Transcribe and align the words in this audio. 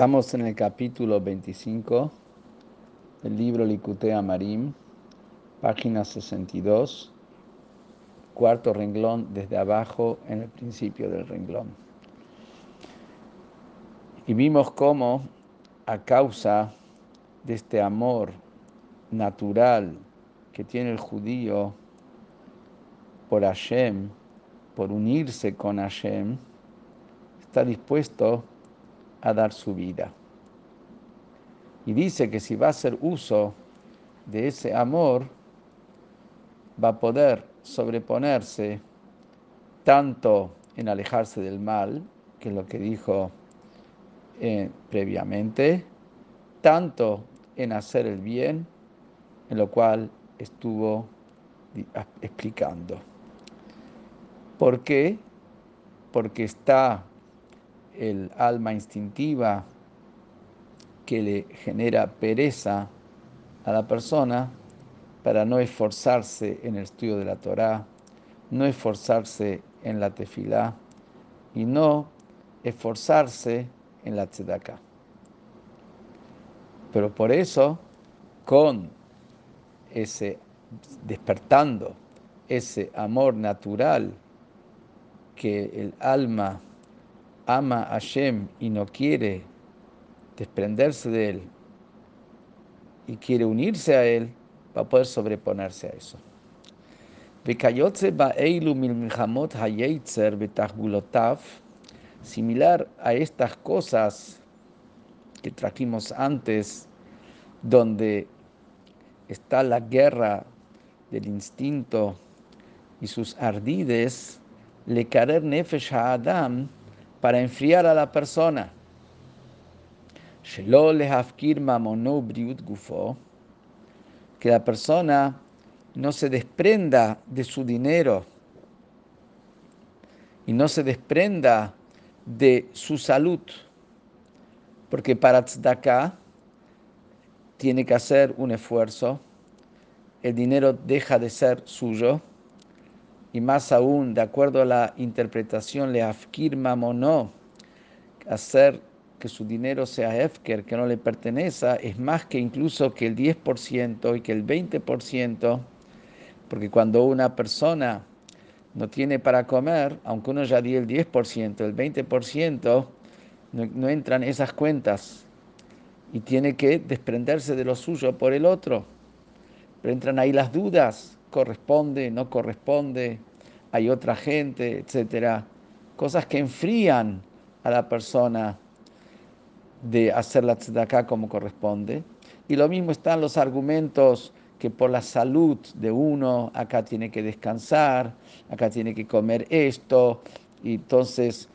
Estamos 0.00 0.32
en 0.32 0.46
el 0.46 0.54
capítulo 0.54 1.20
25 1.20 2.10
del 3.22 3.36
libro 3.36 3.66
Licutea 3.66 4.22
Marim, 4.22 4.72
página 5.60 6.06
62, 6.06 7.12
cuarto 8.32 8.72
renglón 8.72 9.34
desde 9.34 9.58
abajo 9.58 10.16
en 10.26 10.40
el 10.40 10.48
principio 10.48 11.10
del 11.10 11.26
renglón. 11.26 11.68
Y 14.26 14.32
vimos 14.32 14.70
cómo 14.70 15.24
a 15.84 15.98
causa 15.98 16.72
de 17.44 17.52
este 17.52 17.82
amor 17.82 18.32
natural 19.10 19.98
que 20.54 20.64
tiene 20.64 20.92
el 20.92 20.98
judío 20.98 21.74
por 23.28 23.42
Hashem, 23.42 24.08
por 24.74 24.92
unirse 24.92 25.54
con 25.54 25.76
Hashem, 25.76 26.38
está 27.42 27.66
dispuesto 27.66 28.36
a 28.36 28.59
dar 29.22 29.52
su 29.52 29.74
vida. 29.74 30.12
Y 31.86 31.92
dice 31.92 32.30
que 32.30 32.40
si 32.40 32.56
va 32.56 32.68
a 32.68 32.70
hacer 32.70 32.98
uso 33.00 33.54
de 34.26 34.48
ese 34.48 34.74
amor, 34.74 35.28
va 36.82 36.88
a 36.88 36.98
poder 37.00 37.44
sobreponerse 37.62 38.80
tanto 39.84 40.52
en 40.76 40.88
alejarse 40.88 41.40
del 41.40 41.58
mal, 41.58 42.02
que 42.38 42.48
es 42.48 42.54
lo 42.54 42.66
que 42.66 42.78
dijo 42.78 43.30
eh, 44.40 44.70
previamente, 44.90 45.84
tanto 46.60 47.24
en 47.56 47.72
hacer 47.72 48.06
el 48.06 48.20
bien, 48.20 48.66
en 49.50 49.58
lo 49.58 49.70
cual 49.70 50.10
estuvo 50.38 51.06
explicando. 52.22 52.98
¿Por 54.58 54.80
qué? 54.80 55.18
Porque 56.12 56.44
está 56.44 57.04
el 57.96 58.30
alma 58.36 58.72
instintiva 58.72 59.64
que 61.06 61.22
le 61.22 61.46
genera 61.64 62.06
pereza 62.06 62.88
a 63.64 63.72
la 63.72 63.86
persona 63.86 64.50
para 65.22 65.44
no 65.44 65.58
esforzarse 65.58 66.60
en 66.62 66.76
el 66.76 66.84
estudio 66.84 67.16
de 67.18 67.24
la 67.24 67.36
Torá, 67.36 67.86
no 68.50 68.64
esforzarse 68.64 69.62
en 69.82 70.00
la 70.00 70.10
tefilá 70.10 70.74
y 71.54 71.64
no 71.64 72.08
esforzarse 72.62 73.66
en 74.04 74.16
la 74.16 74.26
tzedakah. 74.26 74.78
Pero 76.92 77.14
por 77.14 77.30
eso, 77.32 77.78
con 78.44 78.90
ese 79.92 80.38
despertando 81.04 81.94
ese 82.48 82.90
amor 82.94 83.34
natural 83.34 84.12
que 85.36 85.64
el 85.64 85.94
alma 86.00 86.60
ama 87.56 87.82
a 87.82 87.94
Hashem 87.94 88.48
y 88.58 88.70
no 88.70 88.86
quiere 88.86 89.42
desprenderse 90.36 91.10
de 91.10 91.30
él 91.30 91.42
y 93.06 93.16
quiere 93.16 93.44
unirse 93.44 93.96
a 93.96 94.04
él, 94.04 94.30
va 94.76 94.82
a 94.82 94.88
poder 94.88 95.06
sobreponerse 95.06 95.88
a 95.88 95.90
eso. 95.90 96.18
Similar 102.22 102.88
a 103.00 103.14
estas 103.14 103.56
cosas 103.56 104.40
que 105.42 105.50
trajimos 105.50 106.12
antes, 106.12 106.86
donde 107.62 108.28
está 109.28 109.62
la 109.62 109.80
guerra 109.80 110.44
del 111.10 111.26
instinto 111.26 112.14
y 113.00 113.06
sus 113.06 113.36
ardides, 113.38 114.40
le 114.86 115.06
karer 115.06 115.42
nefesh 115.42 115.92
adam 115.92 116.68
para 117.20 117.40
enfriar 117.40 117.86
a 117.86 117.94
la 117.94 118.10
persona. 118.10 118.72
Que 124.38 124.48
la 124.50 124.64
persona 124.64 125.36
no 125.94 126.12
se 126.12 126.30
desprenda 126.30 127.18
de 127.26 127.44
su 127.44 127.64
dinero 127.64 128.24
y 130.46 130.52
no 130.52 130.66
se 130.66 130.82
desprenda 130.82 131.74
de 132.24 132.68
su 132.72 132.96
salud, 132.96 133.40
porque 134.88 135.14
para 135.14 135.44
tzedakah 135.44 136.14
tiene 137.56 137.84
que 137.84 137.94
hacer 137.94 138.34
un 138.38 138.50
esfuerzo, 138.50 139.20
el 140.22 140.34
dinero 140.34 140.72
deja 140.72 141.18
de 141.18 141.30
ser 141.30 141.62
suyo 141.66 142.20
y 143.32 143.40
más 143.40 143.72
aún, 143.72 144.14
de 144.14 144.22
acuerdo 144.22 144.62
a 144.62 144.64
la 144.64 144.94
interpretación, 144.96 145.92
le 145.92 146.02
afkir 146.02 146.56
mamonó, 146.56 147.30
hacer 148.28 148.80
que 149.18 149.28
su 149.28 149.44
dinero 149.44 149.86
sea 149.86 150.16
efker, 150.20 150.64
que 150.64 150.76
no 150.76 150.86
le 150.86 150.96
perteneza, 150.96 151.76
es 151.76 151.98
más 151.98 152.24
que 152.24 152.38
incluso 152.38 152.92
que 152.92 153.06
el 153.06 153.14
10% 153.14 154.16
y 154.16 154.20
que 154.22 154.32
el 154.32 154.44
20%, 154.44 155.60
porque 156.48 156.70
cuando 156.70 157.04
una 157.04 157.36
persona 157.36 158.02
no 158.74 158.88
tiene 158.88 159.18
para 159.18 159.46
comer, 159.46 159.98
aunque 160.04 160.30
uno 160.30 160.42
ya 160.44 160.60
dio 160.62 160.78
el 160.78 160.86
10%, 160.86 161.60
el 161.60 161.76
20%, 161.76 162.86
no, 163.52 163.66
no 163.66 163.88
entran 163.88 164.22
esas 164.22 164.52
cuentas 164.52 165.24
y 166.12 166.20
tiene 166.20 166.56
que 166.56 166.78
desprenderse 166.78 167.54
de 167.54 167.64
lo 167.64 167.76
suyo 167.76 168.16
por 168.16 168.32
el 168.32 168.46
otro. 168.46 168.84
Pero 169.82 169.92
entran 169.92 170.18
ahí 170.18 170.32
las 170.32 170.52
dudas, 170.52 171.18
corresponde, 171.30 172.10
no 172.10 172.28
corresponde, 172.28 173.18
hay 173.72 173.88
otra 173.88 174.16
gente, 174.16 174.78
etcétera. 174.78 175.46
Cosas 175.96 176.26
que 176.26 176.38
enfrían 176.38 177.22
a 177.62 177.70
la 177.70 177.88
persona 177.88 178.58
de 179.82 180.12
hacer 180.12 180.44
la 180.44 180.56
tzedakah 180.56 181.06
como 181.06 181.28
corresponde. 181.28 182.02
Y 182.48 182.56
lo 182.56 182.68
mismo 182.68 182.90
están 182.90 183.20
los 183.20 183.36
argumentos 183.36 184.32
que 184.58 184.70
por 184.70 184.90
la 184.90 185.00
salud 185.00 185.58
de 185.74 185.90
uno, 185.90 186.50
acá 186.54 186.84
tiene 186.84 187.10
que 187.10 187.22
descansar, 187.22 188.12
acá 188.50 188.68
tiene 188.68 188.94
que 188.94 189.06
comer 189.06 189.46
esto, 189.48 190.20
y 190.62 190.74
entonces, 190.74 191.48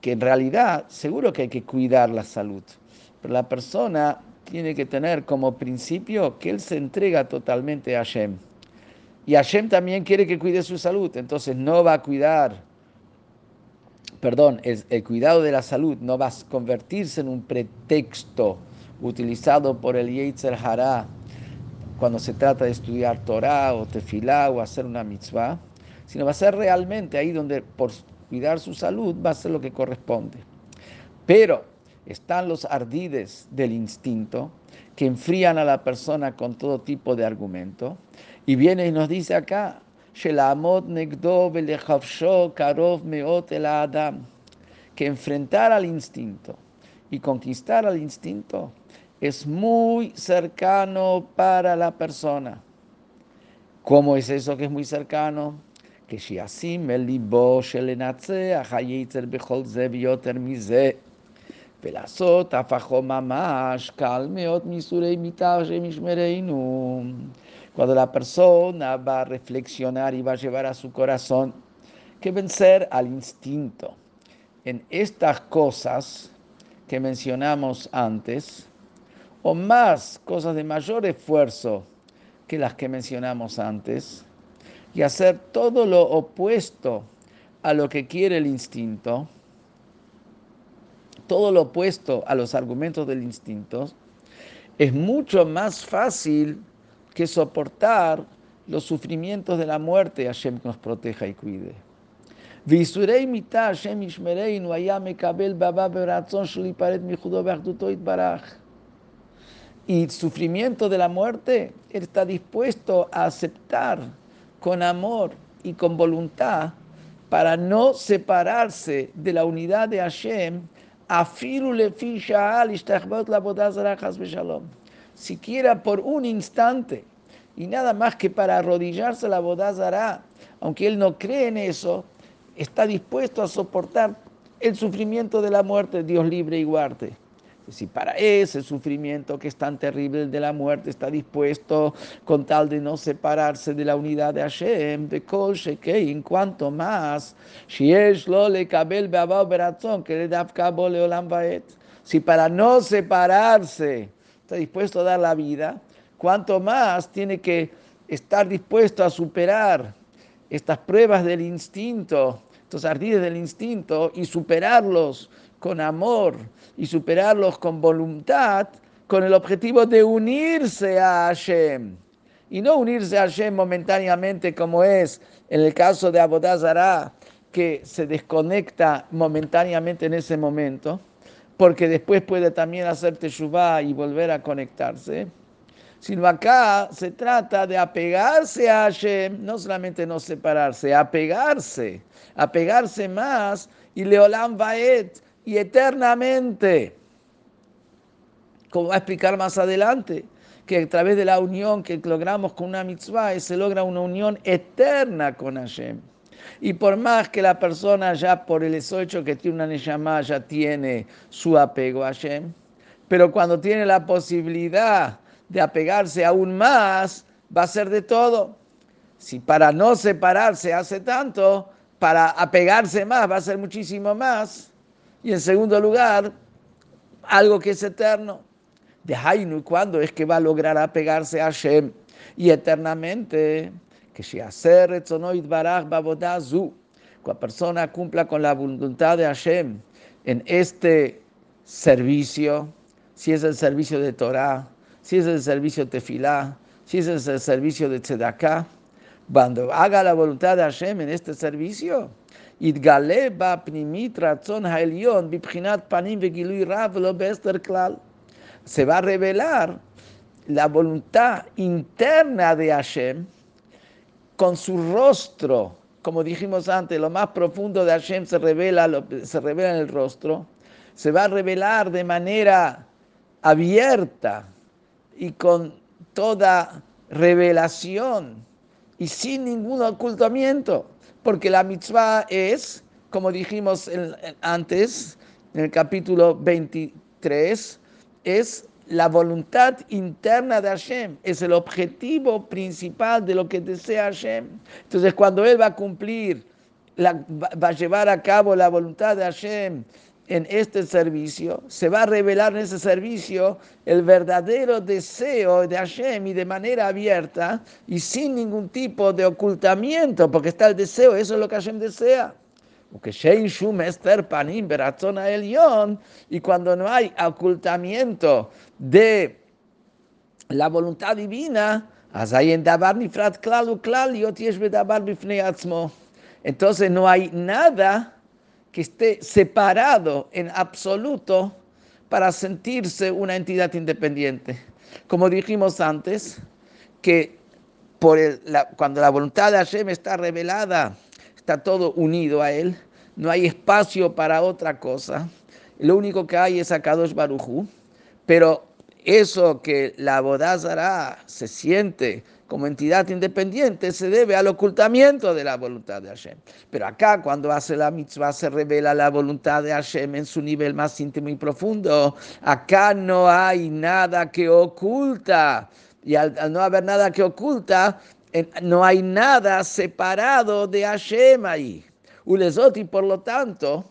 que 0.00 0.12
en 0.12 0.20
realidad 0.20 0.86
seguro 0.88 1.32
que 1.32 1.42
hay 1.42 1.48
que 1.48 1.62
cuidar 1.62 2.08
la 2.08 2.24
salud, 2.24 2.62
pero 3.20 3.34
la 3.34 3.48
persona 3.48 4.18
tiene 4.44 4.74
que 4.74 4.86
tener 4.86 5.24
como 5.24 5.58
principio 5.58 6.38
que 6.38 6.48
él 6.48 6.60
se 6.60 6.78
entrega 6.78 7.28
totalmente 7.28 7.96
a 7.96 8.00
Hashem. 8.00 8.38
Y 9.28 9.34
Hashem 9.34 9.68
también 9.68 10.04
quiere 10.04 10.26
que 10.26 10.38
cuide 10.38 10.62
su 10.62 10.78
salud, 10.78 11.14
entonces 11.14 11.54
no 11.54 11.84
va 11.84 11.92
a 11.92 12.02
cuidar, 12.02 12.62
perdón, 14.22 14.58
el, 14.62 15.04
cuidado 15.04 15.42
de 15.42 15.52
la 15.52 15.60
salud 15.60 15.98
no 16.00 16.16
va 16.16 16.28
a 16.28 16.32
convertirse 16.48 17.20
en 17.20 17.28
un 17.28 17.42
pretexto 17.42 18.56
utilizado 19.02 19.82
por 19.82 19.96
el 19.96 20.08
Yetzer 20.08 20.54
Hará 20.54 21.08
cuando 21.98 22.18
se 22.18 22.32
trata 22.32 22.64
de 22.64 22.70
estudiar 22.70 23.22
Torah 23.26 23.74
o 23.74 23.84
Tefilá 23.84 24.48
o 24.48 24.62
hacer 24.62 24.86
una 24.86 25.04
mitzvah, 25.04 25.58
sino 26.06 26.24
va 26.24 26.30
a 26.30 26.34
ser 26.34 26.56
realmente 26.56 27.18
ahí 27.18 27.30
donde 27.30 27.60
por 27.60 27.90
cuidar 28.30 28.58
su 28.58 28.72
salud 28.72 29.14
va 29.14 29.28
a 29.28 29.34
ser 29.34 29.50
lo 29.50 29.60
que 29.60 29.72
corresponde. 29.72 30.38
Pero 31.26 31.66
están 32.08 32.48
los 32.48 32.64
ardides 32.64 33.46
del 33.50 33.70
instinto 33.72 34.50
que 34.96 35.04
enfrían 35.04 35.58
a 35.58 35.64
la 35.64 35.84
persona 35.84 36.34
con 36.34 36.56
todo 36.56 36.80
tipo 36.80 37.14
de 37.14 37.26
argumento. 37.26 37.98
Y 38.46 38.56
viene 38.56 38.86
y 38.86 38.92
nos 38.92 39.10
dice 39.10 39.34
acá, 39.34 39.82
que 44.94 45.06
enfrentar 45.06 45.70
al 45.70 45.84
instinto 45.84 46.56
y 47.10 47.20
conquistar 47.20 47.84
al 47.86 47.98
instinto 47.98 48.72
es 49.20 49.46
muy 49.46 50.12
cercano 50.16 51.28
para 51.36 51.76
la 51.76 51.96
persona. 51.96 52.62
¿Cómo 53.82 54.16
es 54.16 54.30
eso 54.30 54.56
que 54.56 54.64
es 54.64 54.70
muy 54.70 54.84
cercano? 54.84 55.60
Que 56.06 56.18
si 56.18 56.38
así 56.38 56.78
ze 60.56 60.98
ולעשות 61.83 62.53
הפכו 62.53 63.01
ממש 63.01 63.89
קל 63.89 64.27
מאוד 64.29 64.67
מיסורי 64.67 65.15
מיתר 65.15 65.63
שמשמרנו. 65.63 67.03
Cuando 67.75 67.95
la 67.95 68.11
persona 68.11 68.97
va 68.97 69.21
a 69.21 69.25
reflexionar 69.25 70.13
y 70.13 70.21
va 70.21 70.33
a 70.33 70.35
llevar 70.35 70.65
a 70.67 70.75
su 70.75 70.91
corazón 70.91 71.53
que 72.21 72.31
vencer 72.31 72.87
al 72.91 73.07
instinto 73.07 73.95
en 74.63 74.85
estas 74.91 75.41
cosas 75.41 76.31
que 76.87 76.99
mencionamos 76.99 77.89
antes, 77.91 78.67
o 79.41 79.53
más 79.53 80.21
cosas 80.23 80.55
de 80.55 80.63
mayor 80.63 81.05
esfuerzo 81.05 81.83
que 82.47 82.59
las 82.59 82.75
que 82.75 82.87
mencionamos 82.87 83.57
antes, 83.57 84.23
y 84.93 85.01
hacer 85.01 85.39
todo 85.51 85.85
lo 85.85 86.01
opuesto 86.03 87.03
a 87.63 87.73
lo 87.73 87.89
que 87.89 88.05
quiere 88.05 88.37
el 88.37 88.45
instinto, 88.45 89.27
todo 91.28 91.52
lo 91.52 91.62
opuesto 91.62 92.24
a 92.26 92.34
los 92.34 92.54
argumentos 92.54 93.06
del 93.06 93.22
instinto, 93.22 93.88
es 94.78 94.92
mucho 94.92 95.46
más 95.46 95.84
fácil 95.84 96.60
que 97.14 97.26
soportar 97.26 98.24
los 98.66 98.84
sufrimientos 98.84 99.58
de 99.58 99.66
la 99.66 99.78
muerte, 99.78 100.26
Hashem 100.26 100.58
nos 100.64 100.76
proteja 100.76 101.26
y 101.26 101.34
cuide. 101.34 101.74
Y 109.86 110.08
sufrimiento 110.10 110.88
de 110.88 110.98
la 110.98 111.08
muerte, 111.08 111.72
él 111.90 112.02
está 112.02 112.26
dispuesto 112.26 113.08
a 113.10 113.24
aceptar 113.24 114.10
con 114.60 114.82
amor 114.82 115.32
y 115.62 115.72
con 115.72 115.96
voluntad 115.96 116.72
para 117.30 117.56
no 117.56 117.94
separarse 117.94 119.10
de 119.14 119.32
la 119.32 119.44
unidad 119.44 119.88
de 119.88 120.00
Hashem 120.00 120.62
Siquiera 125.14 125.82
por 125.82 126.00
un 126.00 126.24
instante, 126.24 127.04
y 127.56 127.66
nada 127.66 127.92
más 127.92 128.14
que 128.16 128.30
para 128.30 128.58
arrodillarse 128.58 129.28
la 129.28 129.40
bodazara, 129.40 130.22
aunque 130.60 130.86
él 130.86 130.98
no 130.98 131.18
cree 131.18 131.48
en 131.48 131.56
eso, 131.56 132.04
está 132.56 132.86
dispuesto 132.86 133.42
a 133.42 133.48
soportar 133.48 134.16
el 134.60 134.76
sufrimiento 134.76 135.42
de 135.42 135.50
la 135.50 135.62
muerte, 135.62 136.02
Dios 136.02 136.26
libre 136.26 136.58
y 136.58 136.64
guarde. 136.64 137.16
Si 137.70 137.86
para 137.86 138.12
ese 138.12 138.62
sufrimiento 138.62 139.38
que 139.38 139.48
es 139.48 139.56
tan 139.56 139.78
terrible 139.78 140.26
de 140.26 140.40
la 140.40 140.52
muerte 140.52 140.88
está 140.88 141.10
dispuesto 141.10 141.94
con 142.24 142.46
tal 142.46 142.68
de 142.68 142.80
no 142.80 142.96
separarse 142.96 143.74
de 143.74 143.84
la 143.84 143.94
unidad 143.94 144.32
de 144.32 144.40
Hashem, 144.40 145.08
de 145.08 145.22
Kol 145.22 145.54
en 145.82 146.22
cuanto 146.22 146.70
más, 146.70 147.36
que 150.04 150.16
le 150.16 151.62
Si 152.02 152.20
para 152.20 152.48
no 152.48 152.80
separarse 152.80 154.08
está 154.42 154.56
dispuesto 154.56 155.00
a 155.00 155.02
dar 155.02 155.20
la 155.20 155.34
vida, 155.34 155.78
cuanto 156.16 156.60
más 156.60 157.12
tiene 157.12 157.38
que 157.38 157.70
estar 158.08 158.48
dispuesto 158.48 159.04
a 159.04 159.10
superar 159.10 159.94
estas 160.48 160.78
pruebas 160.78 161.22
del 161.24 161.42
instinto, 161.42 162.42
estos 162.62 162.86
ardides 162.86 163.20
del 163.20 163.36
instinto 163.36 164.10
y 164.14 164.24
superarlos 164.24 165.30
con 165.58 165.80
amor 165.80 166.36
y 166.76 166.86
superarlos 166.86 167.58
con 167.58 167.80
voluntad, 167.80 168.68
con 169.06 169.24
el 169.24 169.34
objetivo 169.34 169.86
de 169.86 170.04
unirse 170.04 170.98
a 171.00 171.26
Hashem. 171.26 171.96
Y 172.50 172.62
no 172.62 172.76
unirse 172.76 173.18
a 173.18 173.22
Hashem 173.22 173.54
momentáneamente 173.54 174.54
como 174.54 174.84
es 174.84 175.20
en 175.48 175.60
el 175.60 175.74
caso 175.74 176.10
de 176.10 176.20
Abodazara, 176.20 177.12
que 177.52 177.80
se 177.84 178.06
desconecta 178.06 179.06
momentáneamente 179.10 180.06
en 180.06 180.14
ese 180.14 180.36
momento, 180.36 181.00
porque 181.56 181.88
después 181.88 182.22
puede 182.22 182.50
también 182.50 182.86
hacer 182.86 183.16
Teshuvah 183.16 183.82
y 183.82 183.92
volver 183.92 184.30
a 184.30 184.42
conectarse. 184.42 185.26
Sino 186.00 186.26
acá 186.26 186.88
se 186.92 187.10
trata 187.10 187.66
de 187.66 187.76
apegarse 187.76 188.70
a 188.70 188.84
Hashem, 188.84 189.44
no 189.44 189.58
solamente 189.58 190.06
no 190.06 190.20
separarse, 190.20 190.94
apegarse, 190.94 192.00
apegarse 192.36 193.08
más 193.08 193.68
y 193.94 194.04
Leolam 194.04 194.56
Vaet, 194.56 195.20
y 195.48 195.56
eternamente. 195.56 196.94
Como 198.68 198.88
va 198.88 198.96
a 198.96 198.98
explicar 198.98 199.38
más 199.38 199.56
adelante, 199.56 200.26
que 200.66 200.82
a 200.82 200.86
través 200.86 201.16
de 201.16 201.24
la 201.24 201.38
unión 201.38 201.82
que 201.82 201.96
logramos 202.04 202.52
con 202.52 202.68
una 202.68 202.84
mitzvah 202.84 203.40
se 203.40 203.56
logra 203.56 203.82
una 203.82 204.02
unión 204.02 204.38
eterna 204.44 205.34
con 205.34 205.56
Hashem. 205.56 206.02
Y 206.60 206.74
por 206.74 206.98
más 206.98 207.30
que 207.30 207.40
la 207.40 207.58
persona 207.58 208.12
ya 208.12 208.44
por 208.44 208.62
el 208.62 208.74
hecho 208.74 209.24
que 209.24 209.36
tiene 209.36 209.54
una 209.54 209.66
neshama 209.66 210.20
ya 210.20 210.38
tiene 210.38 211.06
su 211.30 211.56
apego 211.56 212.04
a 212.04 212.08
Hashem, 212.08 212.52
pero 213.08 213.32
cuando 213.32 213.58
tiene 213.58 213.86
la 213.86 214.04
posibilidad 214.04 215.18
de 215.48 215.62
apegarse 215.62 216.26
aún 216.26 216.58
más, 216.58 217.24
va 217.56 217.62
a 217.62 217.66
ser 217.66 217.88
de 217.88 218.02
todo. 218.02 218.54
Si 219.16 219.40
para 219.40 219.72
no 219.72 219.96
separarse 219.96 220.74
hace 220.74 221.00
tanto, 221.00 221.70
para 221.98 222.32
apegarse 222.32 223.06
más 223.06 223.30
va 223.30 223.36
a 223.36 223.40
ser 223.40 223.56
muchísimo 223.56 224.14
más. 224.14 224.67
Y 225.22 225.32
en 225.32 225.40
segundo 225.40 225.80
lugar, 225.80 226.32
algo 227.22 227.58
que 227.58 227.70
es 227.70 227.82
eterno. 227.82 228.40
De 229.04 229.14
Hainu, 229.14 229.64
¿cuándo 229.64 230.00
es 230.00 230.12
que 230.12 230.24
va 230.24 230.36
a 230.36 230.40
lograr 230.40 230.76
apegarse 230.76 231.40
a 231.40 231.46
Hashem? 231.46 231.92
Y 232.36 232.50
eternamente, 232.50 233.72
que 234.12 234.22
si 234.22 234.40
hacer 234.40 235.02
Babodazu, 235.88 236.74
cuando 237.22 237.34
la 237.34 237.40
persona 237.40 237.90
cumpla 237.90 238.26
con 238.26 238.42
la 238.42 238.52
voluntad 238.54 239.16
de 239.16 239.24
Hashem 239.24 239.80
en 240.24 240.42
este 240.46 241.22
servicio, 241.64 242.68
si 243.14 243.32
es 243.32 243.44
el 243.44 243.54
servicio 243.54 244.00
de 244.00 244.12
Torah, 244.12 244.68
si 245.02 245.18
es 245.18 245.26
el 245.26 245.40
servicio 245.40 245.84
de 245.84 245.90
Tefilá, 245.90 246.56
si 246.84 246.98
es 246.98 247.06
el 247.06 247.40
servicio 247.40 247.88
de 247.88 248.00
Tzedakah, 248.00 248.66
cuando 249.32 249.72
haga 249.72 250.02
la 250.02 250.14
voluntad 250.14 250.56
de 250.56 250.62
Hashem 250.62 251.00
en 251.00 251.10
este 251.10 251.34
servicio, 251.34 252.10
se 258.64 258.84
va 258.84 258.98
a 258.98 259.00
revelar 259.00 259.78
la 260.46 260.66
voluntad 260.66 261.46
interna 261.56 262.56
de 262.56 262.70
Hashem 262.70 263.26
con 264.36 264.56
su 264.56 264.92
rostro, 264.92 265.76
como 266.02 266.22
dijimos 266.22 266.68
antes, 266.68 267.00
lo 267.00 267.10
más 267.10 267.28
profundo 267.28 267.84
de 267.84 267.92
Hashem 267.92 268.26
se 268.26 268.38
revela, 268.38 269.02
se 269.24 269.40
revela 269.40 269.70
en 269.70 269.76
el 269.76 269.88
rostro, 269.88 270.46
se 270.94 271.10
va 271.10 271.24
a 271.24 271.28
revelar 271.28 271.90
de 271.90 272.04
manera 272.04 272.86
abierta 273.42 274.46
y 275.16 275.32
con 275.32 275.74
toda 276.12 276.82
revelación 277.10 278.44
y 278.98 279.08
sin 279.08 279.44
ningún 279.44 279.82
ocultamiento 279.82 280.86
porque 281.22 281.50
la 281.50 281.62
mitzvah 281.62 282.26
es, 282.28 282.82
como 283.10 283.30
dijimos 283.30 283.90
antes, 284.40 285.18
en 285.54 285.64
el 285.64 285.70
capítulo 285.70 286.34
23, 286.34 287.80
es 288.24 288.66
la 288.86 289.08
voluntad 289.08 289.78
interna 289.90 290.60
de 290.60 290.68
Hashem, 290.68 291.16
es 291.22 291.42
el 291.42 291.52
objetivo 291.52 292.46
principal 292.46 293.24
de 293.26 293.34
lo 293.34 293.48
que 293.48 293.60
desea 293.60 294.04
Hashem. 294.04 294.46
Entonces, 294.84 295.12
cuando 295.12 295.44
Él 295.44 295.60
va 295.60 295.66
a 295.66 295.74
cumplir, 295.74 296.46
va 296.98 297.68
a 297.68 297.72
llevar 297.72 298.08
a 298.08 298.22
cabo 298.22 298.56
la 298.56 298.68
voluntad 298.68 299.16
de 299.16 299.24
Hashem 299.24 299.84
en 300.28 300.46
este 300.50 300.84
servicio, 300.84 301.62
se 301.68 301.88
va 301.88 302.02
a 302.02 302.06
revelar 302.06 302.52
en 302.52 302.58
ese 302.58 302.78
servicio 302.78 303.58
el 303.86 304.02
verdadero 304.02 304.80
deseo 304.80 305.66
de 305.66 305.76
Hashem 305.76 306.26
y 306.26 306.32
de 306.34 306.44
manera 306.44 306.88
abierta 306.88 307.62
y 307.86 307.98
sin 307.98 308.34
ningún 308.34 308.68
tipo 308.68 309.12
de 309.12 309.24
ocultamiento, 309.24 310.30
porque 310.30 310.50
está 310.50 310.68
el 310.68 310.76
deseo, 310.76 311.16
eso 311.16 311.34
es 311.34 311.40
lo 311.40 311.48
que 311.48 311.54
Hashem 311.54 311.78
desea. 311.78 312.34
Y 316.30 316.40
cuando 316.40 316.76
no 316.76 316.88
hay 316.88 317.12
ocultamiento 317.26 318.50
de 318.78 319.40
la 320.48 320.68
voluntad 320.68 321.16
divina, 321.16 321.90
entonces 326.44 326.90
no 326.90 327.08
hay 327.08 327.30
nada 327.32 328.17
que 328.78 328.82
esté 328.82 329.18
separado 329.20 330.28
en 330.30 330.52
absoluto 330.54 331.52
para 332.08 332.30
sentirse 332.30 333.10
una 333.10 333.34
entidad 333.34 333.74
independiente. 333.74 334.56
Como 335.08 335.28
dijimos 335.28 335.80
antes, 335.80 336.40
que 337.02 337.36
por 337.98 338.20
cuando 338.76 339.00
la 339.00 339.10
voluntad 339.10 339.50
de 339.50 339.58
Hashem 339.58 339.88
está 339.88 340.16
revelada, 340.16 340.96
está 341.34 341.60
todo 341.60 341.90
unido 341.94 342.40
a 342.40 342.52
Él, 342.52 342.76
no 343.16 343.32
hay 343.32 343.46
espacio 343.46 344.14
para 344.14 344.42
otra 344.42 344.78
cosa. 344.78 345.28
Lo 345.80 345.96
único 345.96 346.28
que 346.28 346.36
hay 346.36 346.60
es 346.60 346.70
Akadosh 346.70 347.14
Barujú, 347.14 347.66
pero 348.26 348.64
eso 349.04 349.60
que 349.60 349.92
la 349.96 350.20
Bodazara 350.20 351.18
se 351.26 351.48
siente 351.48 352.22
como 352.48 352.66
entidad 352.66 353.06
independiente 353.08 353.92
se 353.92 354.08
debe 354.08 354.34
al 354.34 354.46
ocultamiento 354.46 355.34
de 355.34 355.44
la 355.44 355.56
voluntad 355.56 356.02
de 356.02 356.08
Hashem. 356.08 356.38
Pero 356.70 356.86
acá, 356.86 357.22
cuando 357.22 357.52
hace 357.52 357.76
la 357.76 357.90
mitzvah, 357.90 358.32
se 358.32 358.48
revela 358.48 358.94
la 358.94 359.10
voluntad 359.10 359.62
de 359.62 359.70
Hashem 359.70 360.14
en 360.14 360.24
su 360.26 360.40
nivel 360.40 360.72
más 360.72 360.98
íntimo 360.98 361.28
y 361.28 361.36
profundo. 361.36 362.16
Acá 362.40 362.94
no 362.94 363.28
hay 363.28 363.68
nada 363.68 364.32
que 364.32 364.48
oculta. 364.48 365.68
Y 366.02 366.14
al, 366.14 366.34
no 366.50 366.60
haber 366.60 366.84
nada 366.84 367.10
que 367.10 367.22
oculta, 367.22 368.00
no 368.62 368.82
hay 368.82 369.02
nada 369.02 369.62
separado 369.62 370.66
de 370.66 370.84
Hashem 370.84 371.44
ahí. 371.44 371.84
Ulezot, 372.24 372.78
y 372.78 372.84
por 372.84 373.04
lo 373.04 373.20
tanto, 373.20 373.90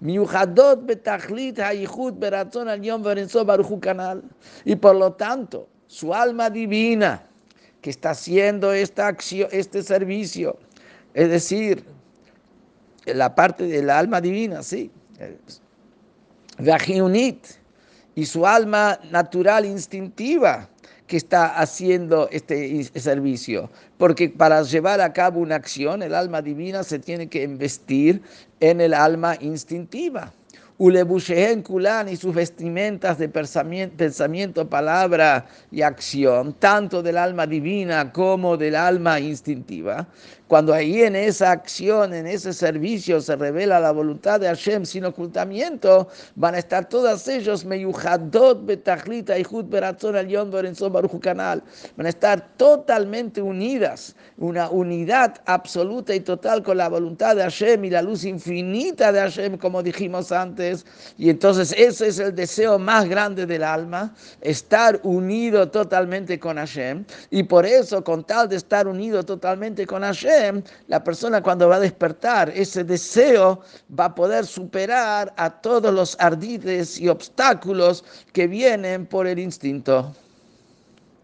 tiena 0.00 0.24
nafshoha 0.24 0.42
elokit 0.42 2.20
veachiunit 2.20 3.34
ulebushehen 3.34 3.80
kulan 3.80 4.22
y 4.64 4.76
por 4.76 4.96
lo 4.96 5.12
tanto, 5.12 5.68
su 5.86 6.14
alma 6.14 6.50
divina 6.50 7.22
que 7.80 7.90
está 7.90 8.10
haciendo 8.10 8.72
esta 8.72 9.08
acción, 9.08 9.48
este 9.52 9.82
servicio, 9.82 10.58
es 11.14 11.30
decir, 11.30 11.84
la 13.06 13.34
parte 13.34 13.66
del 13.66 13.90
alma 13.90 14.20
divina, 14.20 14.62
sí, 14.62 14.90
y 18.14 18.26
su 18.26 18.46
alma 18.46 18.98
natural 19.10 19.64
instintiva, 19.64 20.68
que 21.10 21.16
está 21.16 21.58
haciendo 21.58 22.28
este 22.30 22.84
servicio, 23.00 23.68
porque 23.98 24.28
para 24.28 24.62
llevar 24.62 25.00
a 25.00 25.12
cabo 25.12 25.40
una 25.40 25.56
acción, 25.56 26.04
el 26.04 26.14
alma 26.14 26.40
divina 26.40 26.84
se 26.84 27.00
tiene 27.00 27.28
que 27.28 27.42
investir 27.42 28.22
en 28.60 28.80
el 28.80 28.94
alma 28.94 29.36
instintiva. 29.40 30.32
Ulebushen 30.78 31.62
Kulan 31.62 32.08
y 32.08 32.16
sus 32.16 32.32
vestimentas 32.32 33.18
de 33.18 33.28
pensamiento, 33.28 34.68
palabra 34.70 35.46
y 35.72 35.82
acción, 35.82 36.54
tanto 36.54 37.02
del 37.02 37.18
alma 37.18 37.44
divina 37.44 38.12
como 38.12 38.56
del 38.56 38.76
alma 38.76 39.18
instintiva. 39.18 40.06
Cuando 40.50 40.74
ahí 40.74 41.02
en 41.02 41.14
esa 41.14 41.52
acción, 41.52 42.12
en 42.12 42.26
ese 42.26 42.52
servicio 42.52 43.20
se 43.20 43.36
revela 43.36 43.78
la 43.78 43.92
voluntad 43.92 44.40
de 44.40 44.48
Hashem 44.48 44.84
sin 44.84 45.04
ocultamiento, 45.04 46.08
van 46.34 46.56
a 46.56 46.58
estar 46.58 46.88
todas 46.88 47.28
ellos 47.28 47.64
meyuhadot 47.64 48.66
betachlita 48.66 49.38
y 49.38 49.44
beratzon 49.62 50.16
al 50.16 50.28
canal. 51.20 51.62
Van 51.96 52.06
a 52.06 52.08
estar 52.08 52.48
totalmente 52.56 53.40
unidas, 53.40 54.16
una 54.38 54.68
unidad 54.70 55.40
absoluta 55.46 56.16
y 56.16 56.18
total 56.18 56.64
con 56.64 56.78
la 56.78 56.88
voluntad 56.88 57.36
de 57.36 57.42
Hashem 57.42 57.84
y 57.84 57.90
la 57.90 58.02
luz 58.02 58.24
infinita 58.24 59.12
de 59.12 59.20
Hashem, 59.20 59.56
como 59.56 59.84
dijimos 59.84 60.32
antes. 60.32 60.84
Y 61.16 61.30
entonces 61.30 61.72
ese 61.78 62.08
es 62.08 62.18
el 62.18 62.34
deseo 62.34 62.76
más 62.76 63.08
grande 63.08 63.46
del 63.46 63.62
alma, 63.62 64.12
estar 64.40 64.98
unido 65.04 65.70
totalmente 65.70 66.40
con 66.40 66.56
Hashem. 66.56 67.04
Y 67.30 67.44
por 67.44 67.64
eso, 67.64 68.02
con 68.02 68.24
tal 68.24 68.48
de 68.48 68.56
estar 68.56 68.88
unido 68.88 69.22
totalmente 69.22 69.86
con 69.86 70.02
La 70.86 71.04
persona 71.04 71.42
cuando 71.42 71.68
va 71.68 71.76
a 71.76 71.80
despertar, 71.80 72.50
ese 72.50 72.84
deseo 72.84 73.60
va 73.98 74.06
a 74.06 74.14
poder 74.14 74.46
superar 74.46 75.32
a 75.36 75.50
todos 75.60 75.92
los 75.92 76.16
ardides 76.18 76.98
y 76.98 77.08
obstáculos 77.08 78.04
que 78.32 78.46
vienen 78.46 79.06
por 79.06 79.26
el 79.26 79.38
instinto. 79.38 80.14